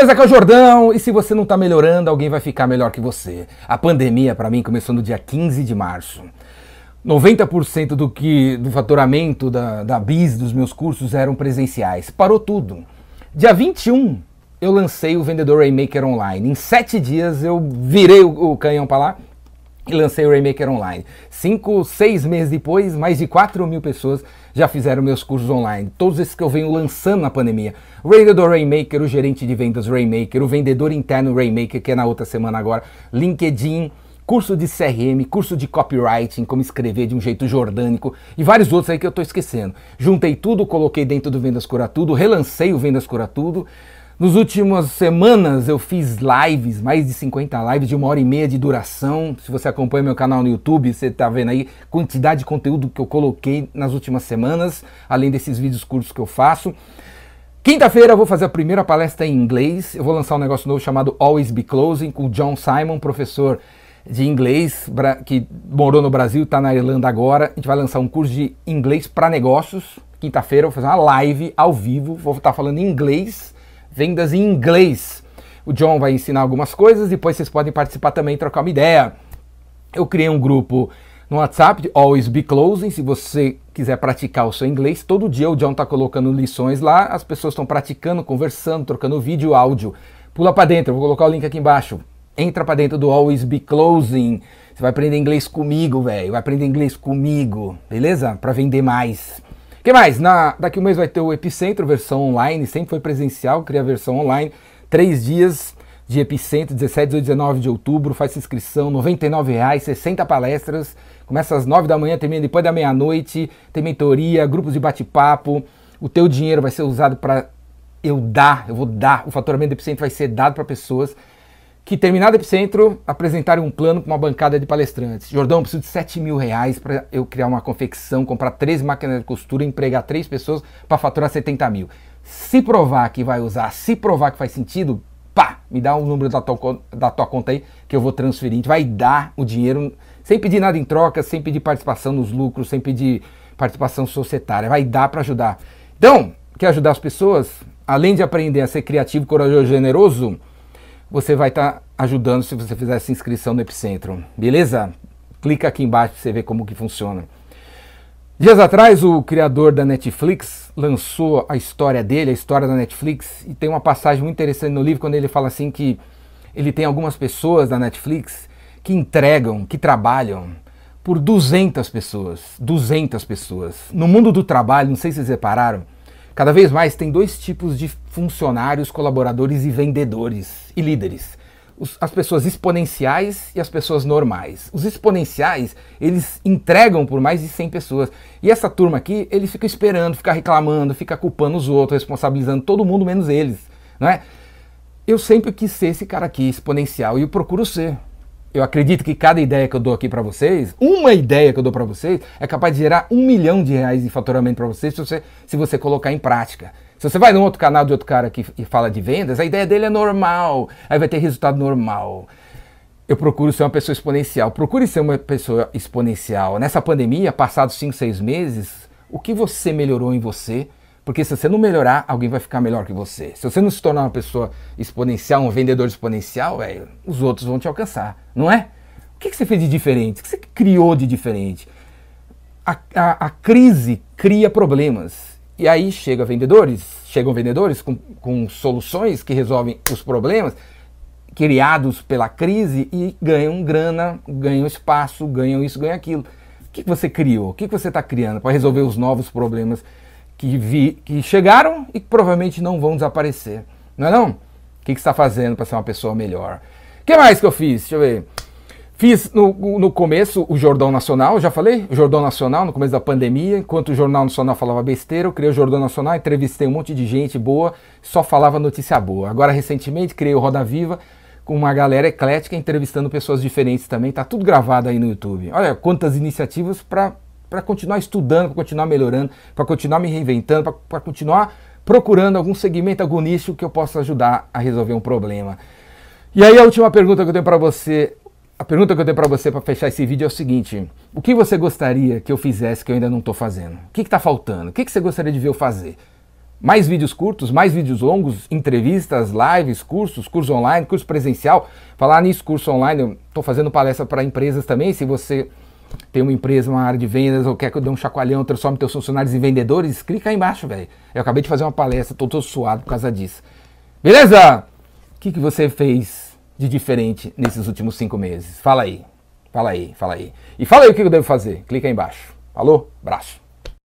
[0.00, 2.90] Beleza, aqui é o Jordão, e se você não está melhorando, alguém vai ficar melhor
[2.90, 3.46] que você.
[3.68, 6.22] A pandemia, para mim, começou no dia 15 de março.
[7.06, 12.08] 90% do que do faturamento da, da BIS, dos meus cursos, eram presenciais.
[12.08, 12.82] Parou tudo.
[13.34, 14.22] Dia 21,
[14.58, 16.48] eu lancei o Vendedor Rainmaker Online.
[16.48, 19.16] Em sete dias, eu virei o, o canhão para lá
[19.88, 21.04] e lancei o Rainmaker Online.
[21.28, 25.90] Cinco, seis meses depois, mais de 4 mil pessoas já fizeram meus cursos online.
[25.96, 27.74] Todos esses que eu venho lançando na pandemia.
[28.02, 32.04] O vendedor Rainmaker, o gerente de vendas Rainmaker, o vendedor interno Rainmaker, que é na
[32.04, 33.90] outra semana agora, LinkedIn,
[34.30, 38.90] curso de CRM, curso de copywriting, como escrever de um jeito jordânico e vários outros
[38.90, 39.74] aí que eu estou esquecendo.
[39.98, 43.66] Juntei tudo, coloquei dentro do Vendas Cura Tudo, relancei o Vendas Cura Tudo.
[44.20, 48.46] Nos últimas semanas eu fiz lives, mais de 50 lives de uma hora e meia
[48.46, 49.34] de duração.
[49.42, 53.00] Se você acompanha meu canal no YouTube, você está vendo aí quantidade de conteúdo que
[53.00, 56.74] eu coloquei nas últimas semanas, além desses vídeos curtos que eu faço.
[57.62, 59.94] Quinta-feira eu vou fazer a primeira palestra em inglês.
[59.94, 63.58] Eu vou lançar um negócio novo chamado Always Be Closing com o John Simon, professor
[64.04, 64.86] de inglês
[65.24, 67.46] que morou no Brasil, está na Irlanda agora.
[67.46, 69.98] A gente vai lançar um curso de inglês para negócios.
[70.20, 73.58] Quinta-feira eu vou fazer uma live ao vivo, vou estar falando em inglês
[73.90, 75.22] vendas em inglês.
[75.64, 79.14] O John vai ensinar algumas coisas, depois vocês podem participar também e trocar uma ideia.
[79.94, 80.90] Eu criei um grupo
[81.28, 85.04] no WhatsApp Always Be Closing, se você quiser praticar o seu inglês.
[85.04, 89.54] Todo dia o John está colocando lições lá, as pessoas estão praticando, conversando, trocando vídeo,
[89.54, 89.94] áudio.
[90.34, 92.00] Pula para dentro, eu vou colocar o link aqui embaixo.
[92.36, 94.40] Entra para dentro do Always Be Closing.
[94.74, 96.32] Você vai aprender inglês comigo, velho.
[96.32, 98.38] Vai aprender inglês comigo, beleza?
[98.40, 99.42] Para vender mais
[99.82, 100.18] que mais?
[100.18, 103.84] Na, daqui um mês vai ter o Epicentro, versão online, sempre foi presencial, criei a
[103.84, 104.52] versão online.
[104.88, 105.74] Três dias
[106.06, 111.64] de Epicentro, 17, 18, 19 de outubro, faz inscrição, R$ reais, 60 palestras, começa às
[111.64, 115.62] 9 da manhã, termina depois da meia-noite, tem mentoria, grupos de bate-papo,
[116.00, 117.48] o teu dinheiro vai ser usado para
[118.02, 121.14] eu dar, eu vou dar, o faturamento do Epicentro vai ser dado para pessoas
[121.90, 125.28] que terminado o Epicentro apresentarem um plano para uma bancada de palestrantes.
[125.28, 129.24] Jordão, preciso de 7 mil reais para eu criar uma confecção, comprar três máquinas de
[129.24, 131.88] costura, empregar três pessoas para faturar 70 mil.
[132.22, 135.02] Se provar que vai usar, se provar que faz sentido,
[135.34, 138.12] pá, me dá o um número da tua, da tua conta aí que eu vou
[138.12, 138.52] transferir.
[138.52, 139.92] A gente vai dar o dinheiro
[140.22, 143.20] sem pedir nada em troca, sem pedir participação nos lucros, sem pedir
[143.56, 144.68] participação societária.
[144.68, 145.58] Vai dar para ajudar.
[145.98, 147.50] Então, quer ajudar as pessoas?
[147.84, 150.38] Além de aprender a ser criativo, corajoso e generoso,
[151.10, 154.24] você vai estar tá ajudando se você fizer essa inscrição no Epicentro.
[154.36, 154.92] Beleza?
[155.42, 157.24] Clica aqui embaixo para você ver como que funciona.
[158.38, 163.52] Dias atrás, o criador da Netflix lançou a história dele, a história da Netflix, e
[163.54, 165.98] tem uma passagem muito interessante no livro quando ele fala assim que
[166.54, 168.48] ele tem algumas pessoas da Netflix
[168.82, 170.52] que entregam, que trabalham
[171.04, 173.76] por 200 pessoas, 200 pessoas.
[173.92, 175.82] No mundo do trabalho, não sei se vocês repararam,
[176.40, 181.36] Cada vez mais tem dois tipos de funcionários, colaboradores e vendedores e líderes.
[181.76, 184.70] Os, as pessoas exponenciais e as pessoas normais.
[184.72, 188.10] Os exponenciais, eles entregam por mais de 100 pessoas.
[188.42, 192.86] E essa turma aqui, eles ficam esperando, fica reclamando, fica culpando os outros, responsabilizando todo
[192.86, 193.58] mundo menos eles,
[194.00, 194.22] não é?
[195.06, 197.98] Eu sempre quis ser esse cara aqui, exponencial, e eu procuro ser
[198.52, 201.62] eu acredito que cada ideia que eu dou aqui para vocês, uma ideia que eu
[201.62, 204.92] dou para vocês, é capaz de gerar um milhão de reais de faturamento para vocês
[204.92, 206.72] se você, se você colocar em prática.
[206.98, 209.66] Se você vai num outro canal de outro cara que fala de vendas, a ideia
[209.66, 212.28] dele é normal, aí vai ter resultado normal.
[213.08, 214.50] Eu procuro ser uma pessoa exponencial.
[214.50, 216.58] Procure ser uma pessoa exponencial.
[216.58, 220.68] Nessa pandemia, passados 5, 6 meses, o que você melhorou em você?
[221.10, 223.32] Porque se você não melhorar, alguém vai ficar melhor que você.
[223.34, 227.58] Se você não se tornar uma pessoa exponencial, um vendedor exponencial, véio, os outros vão
[227.58, 228.68] te alcançar, não é?
[229.16, 230.20] O que, você fez de diferente?
[230.20, 231.66] O que você criou de diferente?
[232.64, 235.40] A, a, a crise cria problemas.
[235.58, 240.54] E aí chega vendedores, chegam vendedores com, com soluções que resolvem os problemas
[241.34, 246.22] criados pela crise e ganham grana, ganham espaço, ganham isso, ganham aquilo.
[246.22, 247.50] O que você criou?
[247.50, 249.82] O que você está criando para resolver os novos problemas
[250.40, 253.62] que, vi, que chegaram e que provavelmente não vão desaparecer.
[253.94, 254.30] Não é não?
[254.30, 254.36] O
[254.82, 256.62] que, que está fazendo para ser uma pessoa melhor?
[257.02, 257.82] O que mais que eu fiz?
[257.82, 258.24] Deixa eu ver.
[258.94, 261.86] Fiz no, no começo o Jordão Nacional, já falei?
[261.90, 265.50] O Jordão Nacional, no começo da pandemia, enquanto o Jornal Nacional falava besteira, eu criei
[265.50, 269.28] o Jordão Nacional, entrevistei um monte de gente boa, só falava notícia boa.
[269.28, 270.98] Agora, recentemente, criei o Roda Viva,
[271.44, 275.50] com uma galera eclética, entrevistando pessoas diferentes também, tá tudo gravado aí no YouTube.
[275.52, 277.12] Olha quantas iniciativas para
[277.50, 281.52] para continuar estudando, para continuar melhorando, para continuar me reinventando, para continuar
[281.84, 285.58] procurando algum segmento, algum nicho que eu possa ajudar a resolver um problema.
[286.32, 288.16] E aí a última pergunta que eu tenho para você,
[288.56, 291.20] a pergunta que eu tenho para você para fechar esse vídeo é o seguinte: o
[291.20, 293.74] que você gostaria que eu fizesse que eu ainda não estou fazendo?
[293.74, 294.70] O que está faltando?
[294.70, 295.96] O que, que você gostaria de ver eu fazer?
[296.60, 301.68] Mais vídeos curtos, mais vídeos longos, entrevistas, lives, cursos, curso online, curso presencial.
[301.96, 304.92] Falar nisso, curso online, eu estou fazendo palestra para empresas também.
[304.92, 305.48] Se você
[306.12, 308.78] tem uma empresa, uma área de vendas, ou quer que eu dê um chacoalhão, transforme
[308.78, 310.88] teus funcionários em vendedores, clica aí embaixo, velho.
[311.14, 313.42] Eu acabei de fazer uma palestra, estou todo suado por causa disso.
[314.02, 314.64] Beleza?
[315.16, 318.58] O que, que você fez de diferente nesses últimos cinco meses?
[318.60, 319.04] Fala aí,
[319.52, 320.32] fala aí, fala aí.
[320.58, 321.64] E fala aí o que eu devo fazer.
[321.66, 322.34] Clica aí embaixo.
[322.54, 322.90] Falou?
[323.02, 323.49] Abraço.